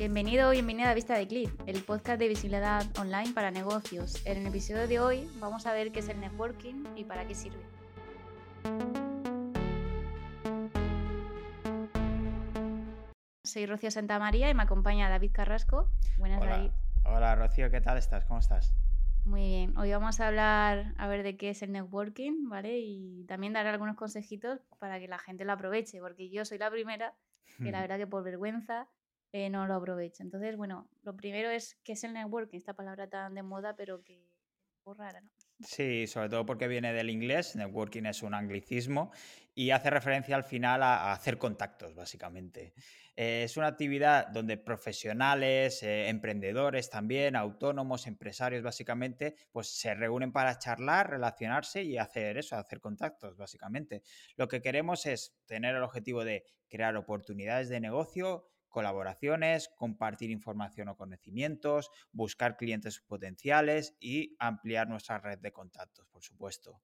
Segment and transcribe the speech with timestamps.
[0.00, 4.24] Bienvenido o bienvenida a Vista de Clip, el podcast de visibilidad online para negocios.
[4.24, 7.34] En el episodio de hoy vamos a ver qué es el networking y para qué
[7.34, 7.62] sirve.
[13.44, 15.90] Soy Rocío Santamaría y me acompaña David Carrasco.
[16.16, 16.50] Buenas, Hola.
[16.56, 16.70] David.
[17.04, 18.24] Hola Rocío, ¿qué tal estás?
[18.24, 18.74] ¿Cómo estás?
[19.26, 19.76] Muy bien.
[19.76, 22.78] Hoy vamos a hablar a ver de qué es el networking, ¿vale?
[22.78, 26.70] Y también dar algunos consejitos para que la gente lo aproveche, porque yo soy la
[26.70, 27.12] primera
[27.58, 28.88] que la verdad que por vergüenza
[29.32, 30.22] eh, no lo aprovecho.
[30.22, 34.02] Entonces, bueno, lo primero es qué es el networking, esta palabra tan de moda, pero
[34.02, 35.30] que es rara, ¿no?
[35.60, 39.12] Sí, sobre todo porque viene del inglés, networking es un anglicismo
[39.54, 42.72] y hace referencia al final a, a hacer contactos, básicamente.
[43.14, 50.32] Eh, es una actividad donde profesionales, eh, emprendedores también, autónomos, empresarios, básicamente, pues se reúnen
[50.32, 54.02] para charlar, relacionarse y hacer eso, hacer contactos, básicamente.
[54.36, 60.88] Lo que queremos es tener el objetivo de crear oportunidades de negocio, colaboraciones, compartir información
[60.88, 66.80] o conocimientos, buscar clientes potenciales y ampliar nuestra red de contactos, por supuesto.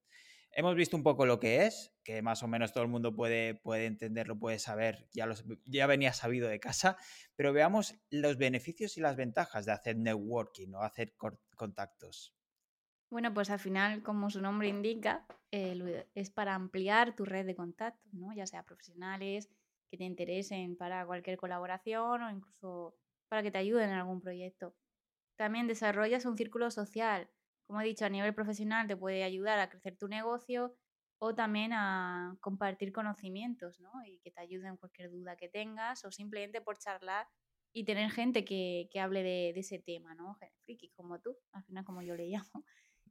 [0.50, 3.54] Hemos visto un poco lo que es, que más o menos todo el mundo puede,
[3.54, 6.96] puede entenderlo, puede saber, ya, los, ya venía sabido de casa,
[7.34, 11.14] pero veamos los beneficios y las ventajas de hacer networking o hacer
[11.54, 12.34] contactos.
[13.10, 17.54] Bueno, pues al final, como su nombre indica, eh, es para ampliar tu red de
[17.54, 18.32] contactos, ¿no?
[18.34, 19.48] Ya sea profesionales,
[19.90, 22.96] que te interesen para cualquier colaboración o incluso
[23.28, 24.74] para que te ayuden en algún proyecto.
[25.36, 27.28] También desarrollas un círculo social.
[27.66, 30.76] Como he dicho, a nivel profesional te puede ayudar a crecer tu negocio
[31.18, 33.90] o también a compartir conocimientos, ¿no?
[34.06, 37.26] Y que te ayuden en cualquier duda que tengas o simplemente por charlar
[37.72, 40.38] y tener gente que, que hable de, de, ese tema, ¿no?
[40.64, 42.64] Friki como tú, al final como yo le llamo.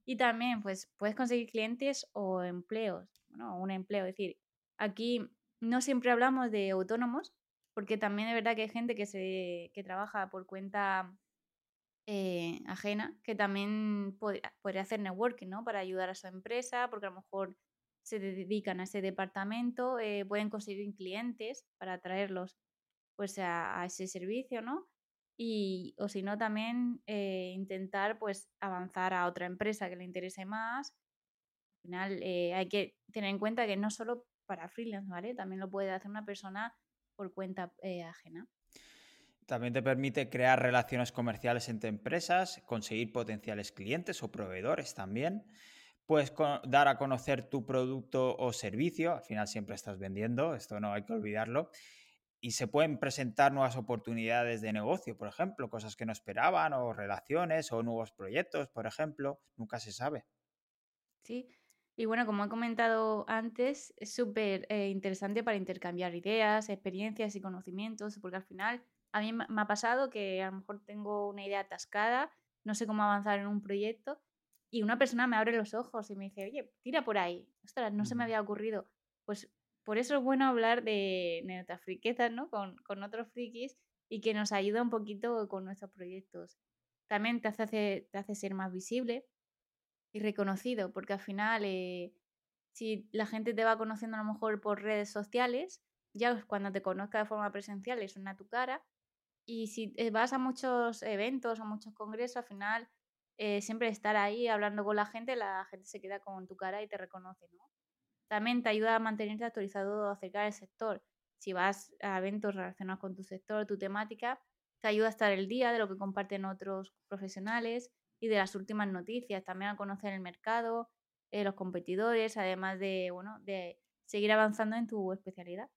[0.06, 3.60] Y también, pues, puedes conseguir clientes o empleos, ¿no?
[3.60, 4.38] Un empleo, es decir,
[4.78, 5.28] aquí
[5.62, 7.34] no siempre hablamos de autónomos,
[7.74, 11.14] porque también es verdad que hay gente que, se, que trabaja por cuenta
[12.08, 15.64] eh, ajena, que también podría, hacer networking, ¿no?
[15.64, 17.58] Para ayudar a su empresa, porque a lo mejor
[18.04, 22.58] se dedican a ese departamento, eh, pueden conseguir clientes para atraerlos
[23.16, 24.88] pues a, ese servicio, ¿no?
[25.38, 30.46] Y, o si no, también eh, intentar pues avanzar a otra empresa que le interese
[30.46, 30.94] más.
[31.84, 35.36] Al final hay que tener en cuenta que no solo para freelance, ¿vale?
[35.36, 36.76] También lo puede hacer una persona
[37.16, 38.48] por cuenta eh, ajena.
[39.46, 45.46] También te permite crear relaciones comerciales entre empresas, conseguir potenciales clientes o proveedores también.
[46.08, 46.34] Puedes
[46.64, 51.04] dar a conocer tu producto o servicio, al final siempre estás vendiendo, esto no hay
[51.04, 51.70] que olvidarlo.
[52.40, 56.94] Y se pueden presentar nuevas oportunidades de negocio, por ejemplo, cosas que no esperaban, o
[56.94, 60.26] relaciones, o nuevos proyectos, por ejemplo, nunca se sabe.
[61.24, 61.50] Sí,
[61.98, 67.42] y bueno, como he comentado antes, es súper eh, interesante para intercambiar ideas, experiencias y
[67.42, 68.84] conocimientos, porque al final
[69.14, 72.32] a mí me ha pasado que a lo mejor tengo una idea atascada,
[72.66, 74.20] no sé cómo avanzar en un proyecto,
[74.70, 77.94] y una persona me abre los ojos y me dice, oye, tira por ahí, ostras,
[77.94, 78.90] no se me había ocurrido.
[79.24, 79.50] Pues
[79.86, 82.50] por eso es bueno hablar de nuestras friquezas, ¿no?
[82.50, 83.78] Con, con otros frikis
[84.10, 86.58] y que nos ayuda un poquito con nuestros proyectos.
[87.08, 89.26] También te hace, te hace ser más visible
[90.16, 92.14] y reconocido, porque al final, eh,
[92.72, 95.84] si la gente te va conociendo a lo mejor por redes sociales,
[96.14, 98.82] ya cuando te conozca de forma presencial le suena tu cara.
[99.46, 102.90] Y si eh, vas a muchos eventos, a muchos congresos, al final,
[103.38, 106.82] eh, siempre estar ahí hablando con la gente, la gente se queda con tu cara
[106.82, 107.70] y te reconoce, ¿no?
[108.30, 111.04] También te ayuda a mantenerte actualizado acerca del sector.
[111.40, 114.42] Si vas a eventos relacionados con tu sector, tu temática,
[114.82, 118.56] te ayuda a estar el día de lo que comparten otros profesionales y de las
[118.56, 120.90] últimas noticias, también a conocer el mercado,
[121.32, 125.70] eh, los competidores, además de, bueno, de seguir avanzando en tu especialidad.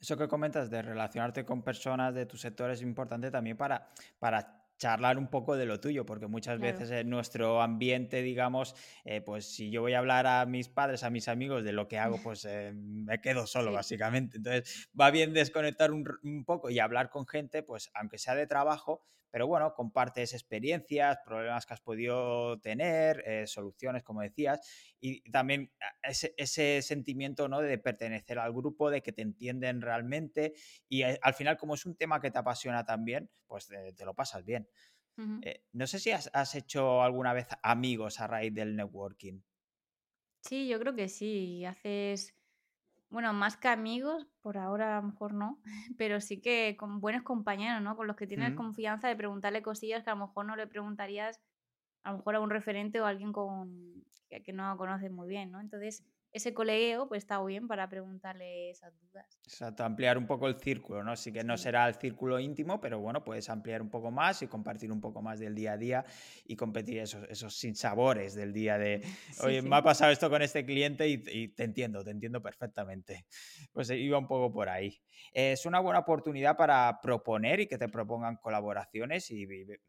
[0.00, 4.58] Eso que comentas de relacionarte con personas de tu sector es importante también para, para
[4.78, 6.72] charlar un poco de lo tuyo, porque muchas claro.
[6.72, 8.74] veces en nuestro ambiente, digamos,
[9.04, 11.88] eh, pues si yo voy a hablar a mis padres, a mis amigos de lo
[11.88, 13.74] que hago, pues eh, me quedo solo, sí.
[13.74, 14.36] básicamente.
[14.38, 18.46] Entonces, va bien desconectar un, un, poco y hablar con gente, pues aunque sea de
[18.46, 24.60] trabajo, pero bueno, compartes experiencias, problemas que has podido tener, eh, soluciones, como decías,
[25.00, 25.70] y también
[26.02, 27.60] ese, ese, sentimiento ¿no?
[27.60, 30.54] de pertenecer al grupo, de que te entienden realmente,
[30.88, 34.04] y eh, al final, como es un tema que te apasiona también, pues te, te
[34.04, 34.68] lo pasas bien.
[35.16, 35.40] Uh -huh.
[35.42, 39.40] eh, no sé si has, has, hecho alguna vez amigos a raíz del networking.
[40.42, 41.64] Sí, yo creo que sí.
[41.64, 42.34] Haces,
[43.10, 45.60] bueno, más que amigos, por ahora a lo mejor no,
[45.98, 47.96] pero sí que con buenos compañeros, ¿no?
[47.96, 51.40] Con los que tienes confianza de preguntarle cosillas que a lo mejor no le preguntarías
[52.04, 55.28] a lo mejor a un referente o a alguien con, que, que no conoces muy
[55.28, 55.60] bien, ¿no?
[55.60, 59.26] Entonces, ese colegueo pues está bien para preguntarle esas dudas.
[59.44, 61.16] Exacto, ampliar un poco el círculo, ¿no?
[61.16, 64.46] Sí que no será el círculo íntimo, pero bueno, puedes ampliar un poco más y
[64.46, 66.04] compartir un poco más del día a día
[66.44, 69.02] y competir esos, esos sinsabores del día de,
[69.44, 73.26] oye, me ha pasado esto con este cliente y, te entiendo, te entiendo perfectamente.
[73.72, 75.00] Pues iba un poco por ahí.
[75.32, 79.46] Es una buena oportunidad para proponer y que te propongan colaboraciones y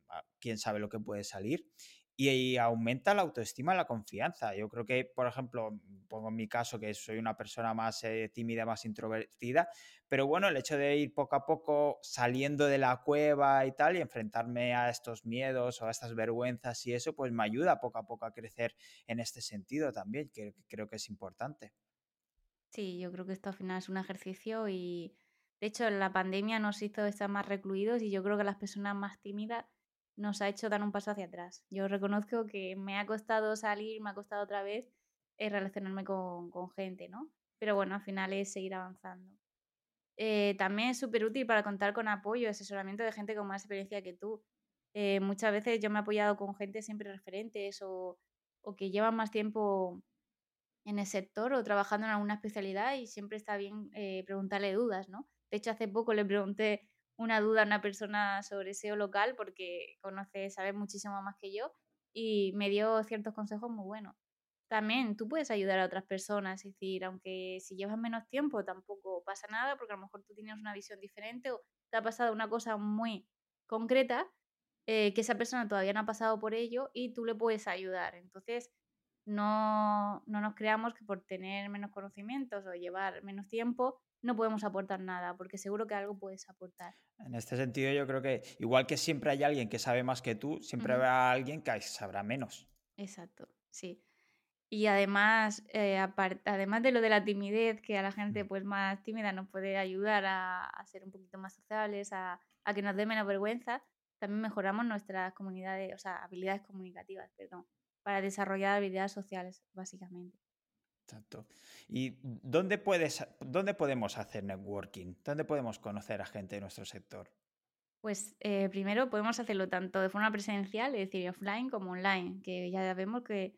[0.10, 1.66] ah, quién sabe lo que puede salir
[2.22, 4.54] y, aumenta la autoestima y la confianza.
[4.54, 5.80] Yo creo que, por ejemplo,
[6.10, 9.70] pongo en mi caso que soy una persona más eh, tímida, más introvertida,
[10.10, 13.96] pero bueno, el hecho de ir poco a poco saliendo de la cueva y tal
[13.96, 18.00] y enfrentarme a estos miedos o a estas vergüenzas y eso, pues me ayuda poco
[18.00, 18.76] a poco a crecer
[19.08, 21.72] en este sentido también, que creo que es importante.
[22.70, 25.16] Sí, yo creo que esto al final es un ejercicio y
[25.62, 28.94] de hecho la pandemia nos hizo estar más recluidos y yo creo que las personas
[28.96, 29.66] más tímidas
[30.20, 31.64] nos ha hecho dar un paso hacia atrás.
[31.70, 34.86] Yo reconozco que me ha costado salir, me ha costado otra vez
[35.38, 37.30] eh, relacionarme con, gente, ¿no?
[37.58, 39.32] Pero bueno, al final es seguir avanzando.
[40.18, 44.02] Eh, también es súper útil para contar con apoyo, asesoramiento de gente con más experiencia
[44.02, 44.44] que tú.
[44.94, 48.20] Eh, muchas veces yo me he apoyado con gente siempre referentes o,
[48.62, 50.04] o que llevan más tiempo
[50.86, 53.90] en el sector o trabajando en alguna especialidad y siempre está bien
[54.26, 55.30] preguntarle dudas, ¿no?
[55.52, 56.89] De hecho, hace poco le pregunté
[57.20, 61.72] una duda a una persona sobre SEO local porque conoce, sabe muchísimo más que yo
[62.14, 64.16] y me dio ciertos consejos muy buenos.
[64.70, 69.24] También tú puedes ayudar a otras personas, es decir, aunque si llevas menos tiempo tampoco
[69.26, 71.62] pasa nada porque a lo mejor tú tienes una visión diferente o
[71.92, 73.28] te ha pasado una cosa muy
[73.68, 74.32] concreta
[74.88, 78.16] eh, que esa persona todavía no ha pasado por ello y tú le puedes ayudar.
[78.16, 78.72] Entonces,
[79.26, 84.64] no, no nos creamos que por tener menos conocimientos o llevar menos tiempo no podemos
[84.64, 86.96] aportar nada, porque seguro que algo puedes aportar.
[87.20, 90.36] En este sentido, yo creo que igual que siempre hay alguien que sabe más que
[90.36, 92.68] tú, siempre habrá alguien que sabrá menos.
[92.98, 94.04] Exacto, sí.
[94.72, 95.98] Y además, eh,
[96.46, 99.78] además de lo de la timidez, que a la gente pues más tímida nos puede
[99.78, 103.84] ayudar a, ser un poquito más sociables, a, a, que nos dé menos vergüenza,
[104.20, 107.66] también mejoramos nuestras comunidades, o sea, habilidades comunicativas, perdón,
[108.04, 110.38] para desarrollar habilidades sociales, básicamente.
[111.10, 111.48] Exacto.
[111.88, 115.16] ¿Y dónde, puedes, dónde podemos hacer networking?
[115.26, 117.32] ¿Dónde podemos conocer a gente de nuestro sector?
[118.00, 122.70] Pues eh, primero podemos hacerlo tanto de forma presencial, es decir, offline como online, que
[122.70, 123.56] ya vemos que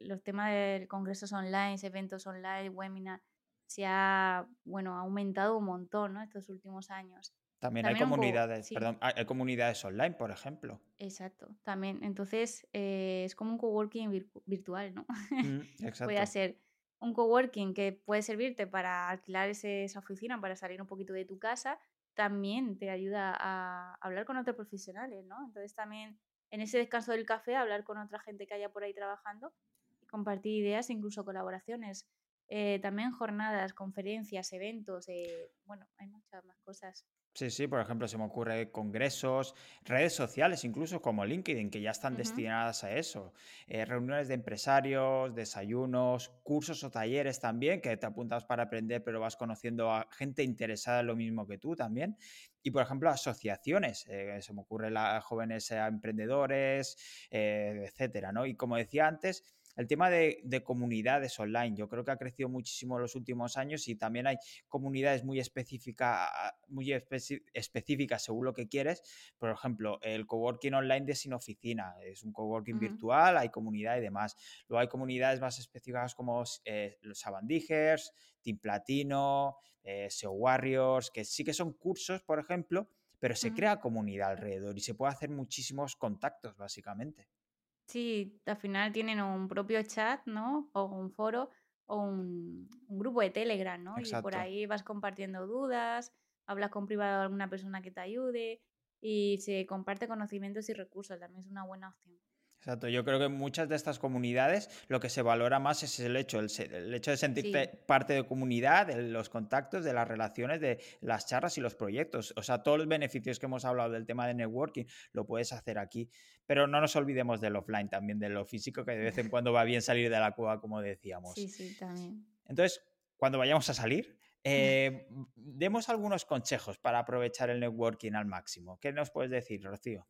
[0.00, 3.22] los temas de congresos online, eventos online, webinars,
[3.66, 6.22] se ha bueno, aumentado un montón ¿no?
[6.22, 7.32] estos últimos años.
[7.62, 10.80] También, hay comunidades, perdón, hay comunidades online, por ejemplo.
[10.98, 12.02] Exacto, también.
[12.02, 14.10] Entonces, eh, es como un coworking
[14.46, 15.06] virtual, ¿no?
[15.30, 16.06] Mm, exacto.
[16.06, 16.58] puede ser
[16.98, 21.38] un coworking que puede servirte para alquilar esa oficina, para salir un poquito de tu
[21.38, 21.78] casa,
[22.14, 25.36] también te ayuda a hablar con otros profesionales, ¿no?
[25.46, 26.18] Entonces, también
[26.50, 29.52] en ese descanso del café, hablar con otra gente que haya por ahí trabajando
[30.00, 32.08] y compartir ideas, incluso colaboraciones.
[32.48, 37.06] Eh, también jornadas, conferencias, eventos, eh, bueno, hay muchas más cosas.
[37.34, 41.90] Sí, sí, por ejemplo, se me ocurre congresos, redes sociales, incluso como LinkedIn, que ya
[41.90, 43.32] están destinadas a eso.
[43.66, 49.18] Eh, reuniones de empresarios, desayunos, cursos o talleres también, que te apuntas para aprender, pero
[49.18, 52.18] vas conociendo a gente interesada en lo mismo que tú también.
[52.62, 54.92] Y, por ejemplo, asociaciones, eh, se me ocurre
[55.22, 56.98] jóvenes emprendedores,
[57.30, 58.44] eh, etcétera, ¿no?
[58.44, 59.42] Y como decía antes,
[59.76, 63.88] el tema de, comunidades online, yo creo que ha crecido muchísimo en los últimos años
[63.88, 64.36] y también hay
[64.68, 66.28] comunidades muy, específica,
[66.68, 69.02] muy específicas según lo que quieres.
[69.38, 74.00] Por ejemplo, el coworking online de Sin Oficina, es un coworking virtual, hay comunidad y
[74.00, 74.36] demás.
[74.68, 81.24] Luego hay comunidades más específicas como eh, los Sabandijers, Team Platino, eh, SEO Warriors, que
[81.24, 85.30] sí que son cursos, por ejemplo, pero se crea comunidad alrededor y se puede hacer
[85.30, 87.28] muchísimos contactos, básicamente.
[87.92, 90.70] Sí, al final tienen un propio chat, ¿no?
[90.72, 91.50] O un foro
[91.84, 93.96] o un, grupo de Telegram, ¿no?
[93.98, 96.10] Y por ahí vas compartiendo dudas,
[96.46, 98.62] hablas con privado de alguna persona que te ayude
[99.02, 102.18] y se comparte conocimientos y recursos, también es una buena opción.
[102.62, 105.98] Exacto, yo creo que en muchas de estas comunidades lo que se valora más es
[105.98, 110.60] el hecho, el, hecho de sentirte parte de comunidad, de los contactos, de las relaciones,
[110.60, 112.32] de las charlas y los proyectos.
[112.36, 115.76] O sea, todos los beneficios que hemos hablado del tema de networking lo puedes hacer
[115.76, 116.08] aquí.
[116.46, 119.52] Pero no nos olvidemos del offline también, de lo físico, que de vez en cuando
[119.52, 121.34] va bien salir de la cueva, como decíamos.
[121.34, 122.24] Sí, sí, también.
[122.46, 122.80] Entonces,
[123.16, 128.78] cuando vayamos a salir, eh, demos algunos consejos para aprovechar el networking al máximo.
[128.78, 130.06] ¿Qué nos puedes decir, Rocío?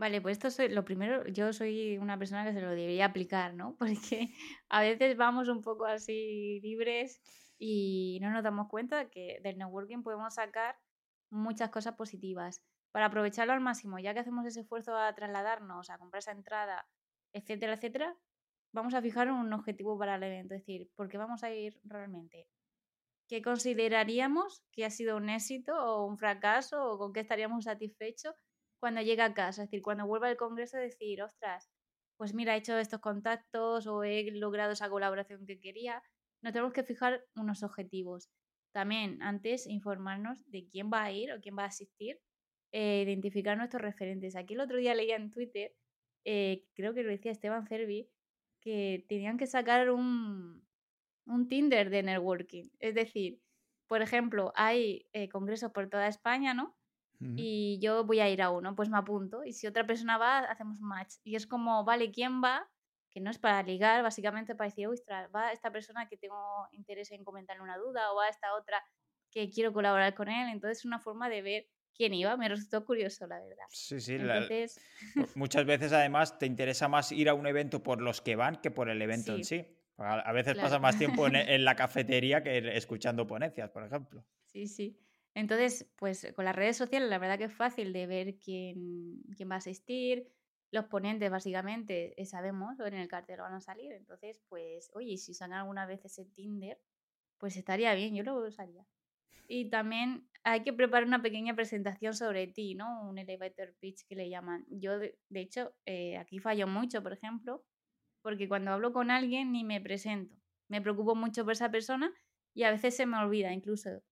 [0.00, 3.52] Vale, pues esto es lo primero, yo soy una persona que se lo debería aplicar,
[3.52, 3.76] ¿no?
[3.78, 4.32] Porque
[4.70, 7.20] a veces vamos un poco así libres
[7.58, 10.78] y no nos damos cuenta que del networking podemos sacar
[11.28, 12.62] muchas cosas positivas.
[12.92, 16.88] Para aprovecharlo al máximo, ya que hacemos ese esfuerzo a trasladarnos, a comprar esa entrada,
[17.34, 18.16] etcétera, etcétera,
[18.72, 21.78] vamos a fijar un objetivo para el evento, es decir, ¿por qué vamos a ir
[21.84, 22.48] realmente?
[23.28, 28.34] ¿Qué consideraríamos que ha sido un éxito o un fracaso o con qué estaríamos satisfechos
[28.80, 29.62] cuando llega a casa?
[29.62, 31.70] Es decir, cuando vuelva al congreso, decir, ostras,
[32.16, 36.02] pues mira, he hecho estos contactos o he logrado esa colaboración que quería.
[36.42, 38.30] Nos tenemos que fijar unos objetivos.
[38.72, 42.20] También, antes, informarnos de quién va a ir o quién va a asistir,
[42.72, 44.36] eh, identificar nuestros referentes.
[44.36, 45.74] Aquí el otro día leía en Twitter,
[46.24, 48.10] eh, creo que lo decía Esteban Cervi,
[48.60, 50.66] que tenían que sacar un,
[51.26, 52.70] un Tinder de networking.
[52.78, 53.40] Es decir,
[53.88, 56.76] por ejemplo, hay eh, congresos por toda España, ¿no?
[57.36, 59.44] Y yo voy a ir a uno, pues me apunto.
[59.44, 61.16] Y si otra persona va, hacemos match.
[61.22, 62.66] Y es como, vale, ¿quién va?
[63.10, 67.10] Que no es para ligar, básicamente para decir, ostras, va esta persona que tengo interés
[67.10, 68.82] en comentarle una duda, o va esta otra
[69.30, 70.48] que quiero colaborar con él.
[70.50, 72.36] Entonces es una forma de ver quién iba.
[72.38, 73.64] Me resultó curioso, la verdad.
[73.68, 74.16] Sí, sí.
[75.34, 78.70] muchas veces además te interesa más ir a un evento por los que van que
[78.70, 79.66] por el evento en sí.
[79.98, 84.24] A, veces pasa más tiempo en, la cafetería que escuchando ponencias, por ejemplo.
[84.46, 84.98] Sí, sí.
[85.34, 89.50] Entonces, pues con las redes sociales la verdad que es fácil de ver quién, quién
[89.50, 90.28] va a asistir.
[90.72, 93.92] Los ponentes básicamente eh, sabemos, en el cartel van a salir.
[93.92, 96.80] Entonces, pues, oye, si sacan alguna vez ese Tinder,
[97.38, 98.86] pues estaría bien, yo lo usaría.
[99.48, 103.08] Y también hay que preparar una pequeña presentación sobre ti, ¿no?
[103.08, 104.64] Un elevator pitch que le llaman.
[104.68, 107.64] Yo, de, hecho, eh, aquí fallo mucho, por ejemplo,
[108.22, 110.36] porque cuando hablo con alguien ni me presento.
[110.68, 112.12] Me preocupo mucho por esa persona
[112.54, 114.02] y a veces se me olvida incluso.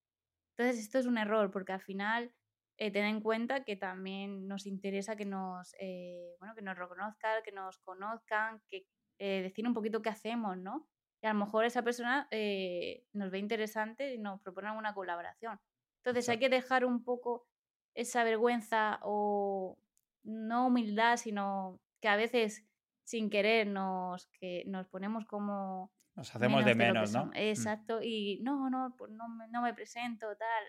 [0.58, 2.32] Entonces esto es un error porque al final
[2.78, 7.42] eh, ten en cuenta que también nos interesa que nos, eh, bueno, que nos reconozcan,
[7.44, 8.84] que nos conozcan, que
[9.20, 10.88] eh, decir un poquito qué hacemos, ¿no?
[11.22, 15.60] Y a lo mejor esa persona eh, nos ve interesante y nos propone alguna colaboración.
[15.98, 17.46] Entonces hay que dejar un poco
[17.94, 19.78] esa vergüenza o
[20.24, 22.64] no humildad, sino que a veces
[23.04, 25.92] sin querer nos, que nos ponemos como...
[26.18, 27.26] Nos hacemos de menos, ¿no?
[27.26, 27.32] Mm.
[27.34, 30.64] Exacto, y no, no, pues no, no me presento, tal.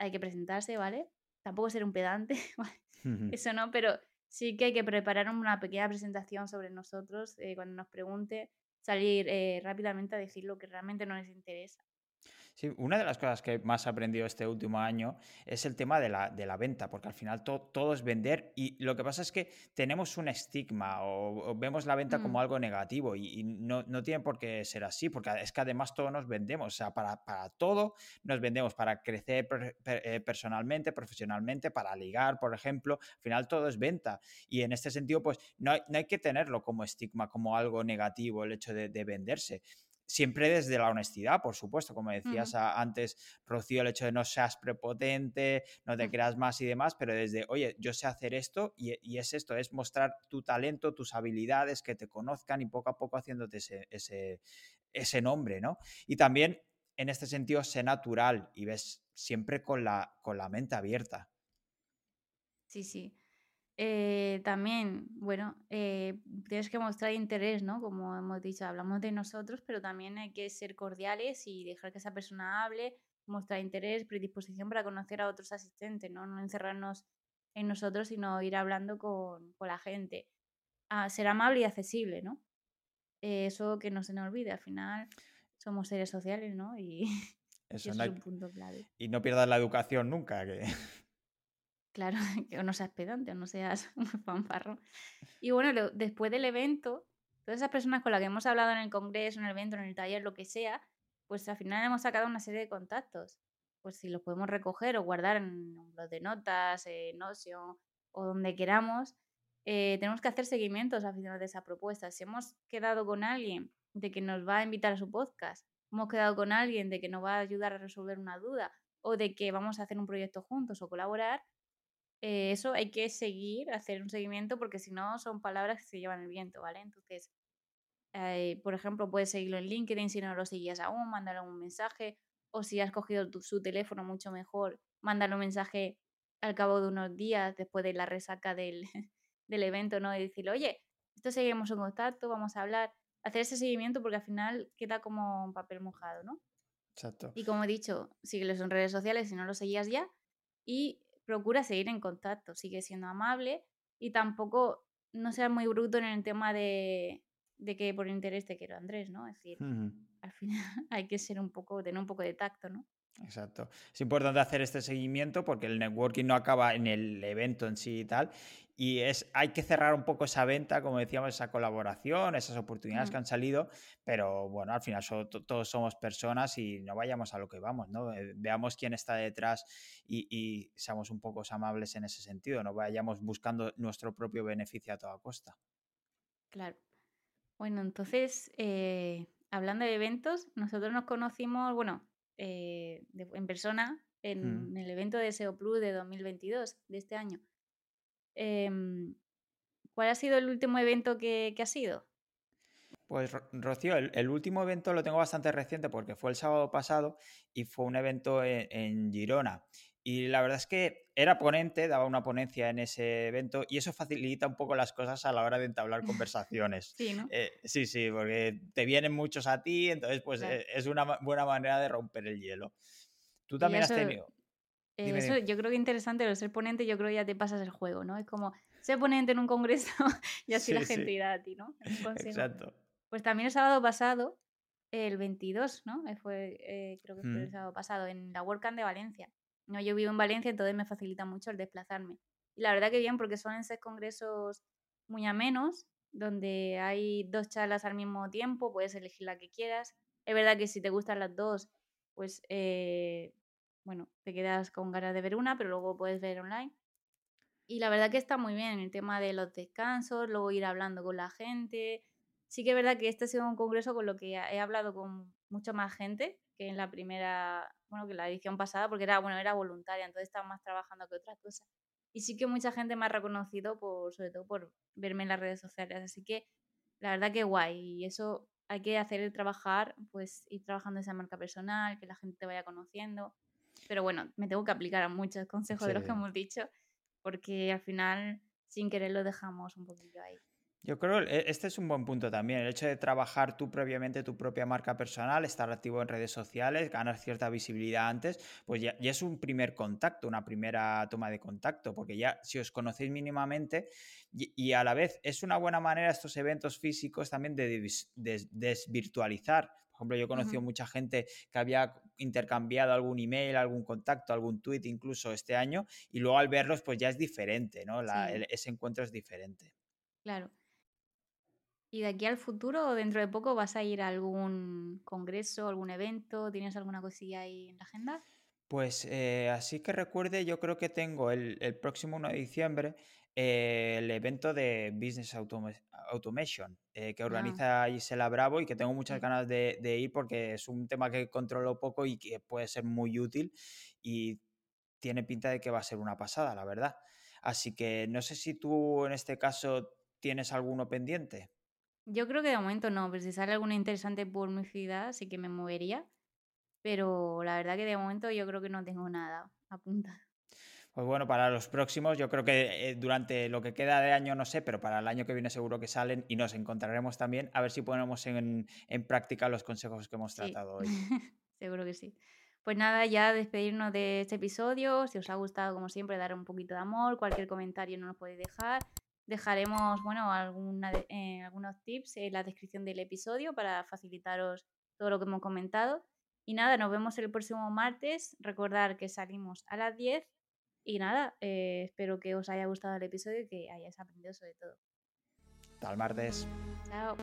[0.00, 1.08] Hay que presentarse, ¿vale?
[1.44, 2.34] Tampoco ser un pedante,
[3.30, 7.76] eso no, pero sí que hay que preparar una pequeña presentación sobre nosotros eh, cuando
[7.76, 8.50] nos pregunte,
[8.80, 11.80] salir eh, rápidamente a decir lo que realmente nos interesa.
[12.54, 15.98] Sí, una de las cosas que más he aprendido este último año es el tema
[15.98, 19.22] de la, de la venta, porque al final todo es vender y lo que pasa
[19.22, 22.42] es que tenemos un estigma o, vemos la venta como mm.
[22.42, 26.12] algo negativo y, no, no, tiene por qué ser así, porque es que además todo
[26.12, 29.48] nos vendemos, o sea, para, para todo nos vendemos, para crecer
[29.84, 34.92] eh, personalmente, profesionalmente, para ligar, por ejemplo, al final todo es venta y en este
[34.92, 38.72] sentido pues no hay, no hay que tenerlo como estigma, como algo negativo el hecho
[38.72, 39.62] de, de venderse
[40.06, 44.56] siempre desde la honestidad, por supuesto, como decías antes, Rocío, el hecho de no seas
[44.56, 46.10] prepotente, no te mm.
[46.10, 49.72] creas más y demás, pero desde, oye, yo sé hacer esto y, es esto, es
[49.72, 54.40] mostrar tu talento, tus habilidades, que te conozcan y poco a poco haciéndote ese, ese,
[54.92, 55.78] ese nombre, ¿no?
[56.06, 56.60] Y también,
[56.96, 61.30] en este sentido, sé natural y ves siempre con la, con la mente abierta.
[62.66, 63.16] Sí, sí.
[63.76, 67.80] Eh, también, bueno, eh, tienes que mostrar interés, ¿no?
[67.80, 71.98] Como hemos dicho, hablamos de nosotros, pero también hay que ser cordiales y dejar que
[71.98, 76.26] esa persona hable, mostrar interés, predisposición para conocer a otros asistentes, ¿no?
[76.26, 77.04] No encerrarnos
[77.54, 80.28] en nosotros, sino ir hablando con, la gente.
[80.88, 82.40] Ah, ser amable y accesible, ¿no?
[83.22, 85.08] Eh, eso que no se nos olvide, al final
[85.56, 86.78] somos seres sociales, ¿no?
[86.78, 87.04] Y
[87.70, 88.86] eso, es un punto clave.
[88.98, 90.62] Y no pierdas la educación nunca, que
[91.94, 92.18] Claro,
[92.50, 94.80] que no seas pedante o no seas un fanfarro.
[95.40, 97.06] Y bueno, después del evento,
[97.44, 99.84] todas esas personas con las que hemos hablado en el congreso, en el evento, en
[99.84, 100.82] el taller, lo que sea,
[101.28, 103.38] pues al final hemos sacado una serie de contactos.
[103.80, 107.78] Pues si los podemos recoger o guardar en los de notas, en Notion
[108.12, 109.14] o donde queramos,
[109.64, 112.10] eh, tenemos que hacer seguimientos al final de esa propuesta.
[112.10, 116.08] Si hemos quedado con alguien de que nos va a invitar a su podcast, hemos
[116.08, 119.34] quedado con alguien de que nos va a ayudar a resolver una duda o de
[119.34, 121.42] que vamos a hacer un proyecto juntos o colaborar,
[122.22, 126.00] eh, eso hay que seguir, hacer un seguimiento, porque si no son palabras que se
[126.00, 126.80] llevan el viento, ¿vale?
[126.80, 127.30] Entonces,
[128.14, 132.18] eh, por ejemplo, puedes seguirlo en LinkedIn si no lo seguías aún, mándale un mensaje,
[132.52, 135.98] o si has cogido su teléfono mucho mejor, mándale un mensaje
[136.40, 138.82] al cabo de unos días después de la resaca del,
[139.48, 140.14] del evento, ¿no?
[140.16, 140.82] Y decirle, oye,
[141.16, 142.92] esto seguimos en contacto, vamos a hablar,
[143.24, 146.40] hacer ese seguimiento porque al final queda como un papel mojado, ¿no?
[146.94, 147.32] Exacto.
[147.34, 150.08] Y como he dicho, síguelos en redes sociales si no lo seguías ya.
[150.64, 153.64] Y procura seguir en contacto, sigue siendo amable
[153.98, 157.24] y tampoco no sea muy bruto en el tema de,
[157.64, 159.26] que por interés te quiero Andrés, ¿no?
[159.26, 162.86] Es decir, al final hay que ser un poco, tener un poco de tacto, ¿no?
[163.22, 163.68] Exacto.
[163.92, 168.00] Es importante hacer este seguimiento porque el networking no acaba en el evento en sí
[168.00, 168.30] y tal.
[168.76, 173.08] Y es, hay que cerrar un poco esa venta, como decíamos, esa colaboración, esas oportunidades
[173.08, 173.68] que han salido,
[174.02, 175.04] pero bueno, al final
[175.46, 178.12] todos somos personas y no vayamos a lo que vamos, ¿no?
[178.12, 179.64] Eh, veamos quién está detrás
[180.08, 184.98] y, seamos un poco amables en ese sentido, no vayamos buscando nuestro propio beneficio a
[184.98, 185.56] toda costa.
[186.50, 186.76] Claro.
[187.58, 192.02] Bueno, entonces, eh, hablando de eventos, nosotros nos conocimos, bueno,
[192.38, 194.26] eh, en persona mm.
[194.26, 197.40] en, el evento de SEO Plus de 2022, de este año.
[198.34, 199.14] Em,
[199.94, 202.04] ¿Cuál ha sido el último evento que, ha sido?
[203.06, 207.16] Pues Rocío, el, último evento lo tengo bastante reciente porque fue el sábado pasado
[207.52, 209.64] y fue un evento en, Girona.
[210.06, 213.92] Y la verdad es que era ponente, daba una ponencia en ese evento y eso
[213.92, 216.94] facilita un poco las cosas a la hora de entablar conversaciones.
[216.96, 217.26] sí, ¿no?
[217.30, 221.46] Eh, sí, sí, porque te vienen muchos a ti, entonces pues e, es una buena
[221.46, 222.74] manera de romper el hielo.
[223.46, 224.28] Tú también has tenido
[224.96, 227.70] eso yo creo que interesante, lo ser ponente, yo creo que ya te pasas el
[227.70, 228.16] juego, ¿no?
[228.18, 229.92] Es como ser ponente en un congreso
[230.46, 231.74] y así la gente irá a ti, ¿no?
[232.16, 232.74] Exacto.
[233.08, 234.38] Pues también el sábado pasado,
[234.90, 236.06] el 22, ¿no?
[236.08, 237.52] Eh, fue, eh, creo que fue el mm.
[237.52, 239.30] sábado pasado, en la WordCamp de Valencia.
[239.66, 242.18] No, yo vivo en Valencia, entonces me facilita mucho el desplazarme.
[242.54, 244.62] Y la verdad que bien, porque suelen ser congresos
[245.08, 249.94] muy amenos, donde hay dos charlas al mismo tiempo, puedes elegir la que quieras.
[250.26, 251.68] Es verdad que si te gustan las dos,
[252.14, 253.34] pues eh,
[253.84, 256.72] bueno, te quedas con ganas de ver una, pero luego puedes ver online.
[257.66, 261.02] Y la verdad que está muy bien el tema de los descansos, luego ir hablando
[261.02, 262.04] con la gente.
[262.54, 264.94] Sí que es verdad que este ha sido un congreso con lo que he hablado
[264.94, 269.18] con mucha más gente que en la primera, bueno, que la edición pasada, porque era,
[269.18, 271.66] bueno, era voluntaria, entonces estaba más trabajando que otra cosa.
[272.12, 275.40] Y sí que mucha gente me ha reconocido, por, sobre todo por verme en las
[275.40, 276.00] redes sociales.
[276.00, 276.46] Así que
[277.00, 277.76] la verdad que guay.
[277.76, 282.36] Y eso hay que hacer trabajar, pues ir trabajando esa marca personal, que la gente
[282.38, 283.34] te vaya conociendo.
[283.88, 286.68] Pero bueno, me tengo que aplicar a muchos consejos de los que hemos dicho,
[287.20, 290.36] porque al final, sin querer, lo dejamos un poquito ahí.
[290.86, 294.22] Yo creo que este es un buen punto también, el hecho de trabajar tú previamente
[294.22, 298.94] tu propia marca personal, estar activo en redes sociales, ganar cierta visibilidad antes, pues ya,
[299.00, 303.88] es un primer contacto, una primera toma de contacto, porque ya si os conocéis mínimamente
[304.30, 309.98] y, a la vez es una buena manera estos eventos físicos también de desvirtualizar por
[309.98, 314.80] ejemplo, yo he conocido mucha gente que había intercambiado algún email, algún contacto, algún tweet
[314.84, 318.02] incluso este año y luego al verlos pues ya es diferente, ¿no?
[318.02, 319.72] ese encuentro es diferente.
[320.24, 320.50] Claro.
[321.94, 325.68] ¿Y de aquí al futuro o dentro de poco vas a ir a algún congreso,
[325.68, 326.50] algún evento?
[326.50, 328.24] ¿Tienes alguna cosilla ahí en la agenda?
[328.66, 332.96] Pues eh, así que recuerde, yo creo que tengo el, el próximo 1 de diciembre
[333.36, 337.26] eh, el evento de Business Automation eh, que ah.
[337.26, 341.30] organiza Gisela Bravo y que tengo muchas ganas de, ir porque es un tema que
[341.30, 343.52] controlo poco y que puede ser muy útil
[344.02, 344.40] y
[344.98, 346.96] tiene pinta de que va a ser una pasada, la verdad.
[347.40, 351.52] Así que no sé si tú en este caso tienes alguno pendiente.
[352.06, 355.28] Yo creo que de momento no, pero si sale alguna interesante por mi ciudad sí
[355.28, 356.04] que me movería.
[356.82, 360.20] Pero la verdad que de momento yo creo que no tengo nada a punta.
[360.92, 364.34] Pues bueno, para los próximos, yo creo que eh, durante lo que queda de año
[364.36, 367.50] no sé, pero para el año que viene seguro que salen y nos encontraremos también
[367.52, 368.66] a ver si ponemos en,
[369.08, 370.86] práctica los consejos que hemos tratado hoy.
[371.58, 372.14] seguro que sí.
[372.62, 375.06] Pues nada, ya despedirnos de este episodio.
[375.08, 377.18] Si os ha gustado, como siempre, dar un poquito de amor.
[377.18, 378.82] Cualquier comentario no nos podéis dejar.
[379.26, 384.66] Dejaremos, bueno, alguna eh, algunos tips en la descripción del episodio para facilitaros
[384.98, 386.04] todo lo que hemos comentado.
[386.46, 388.36] Y nada, nos vemos el próximo martes.
[388.38, 390.26] Recordar que salimos a las 10
[390.84, 394.54] y nada, eh, espero que os haya gustado el episodio y que hayáis aprendido sobre
[394.54, 394.76] todo.
[395.72, 396.46] Hasta el martes.
[396.88, 397.16] Chao.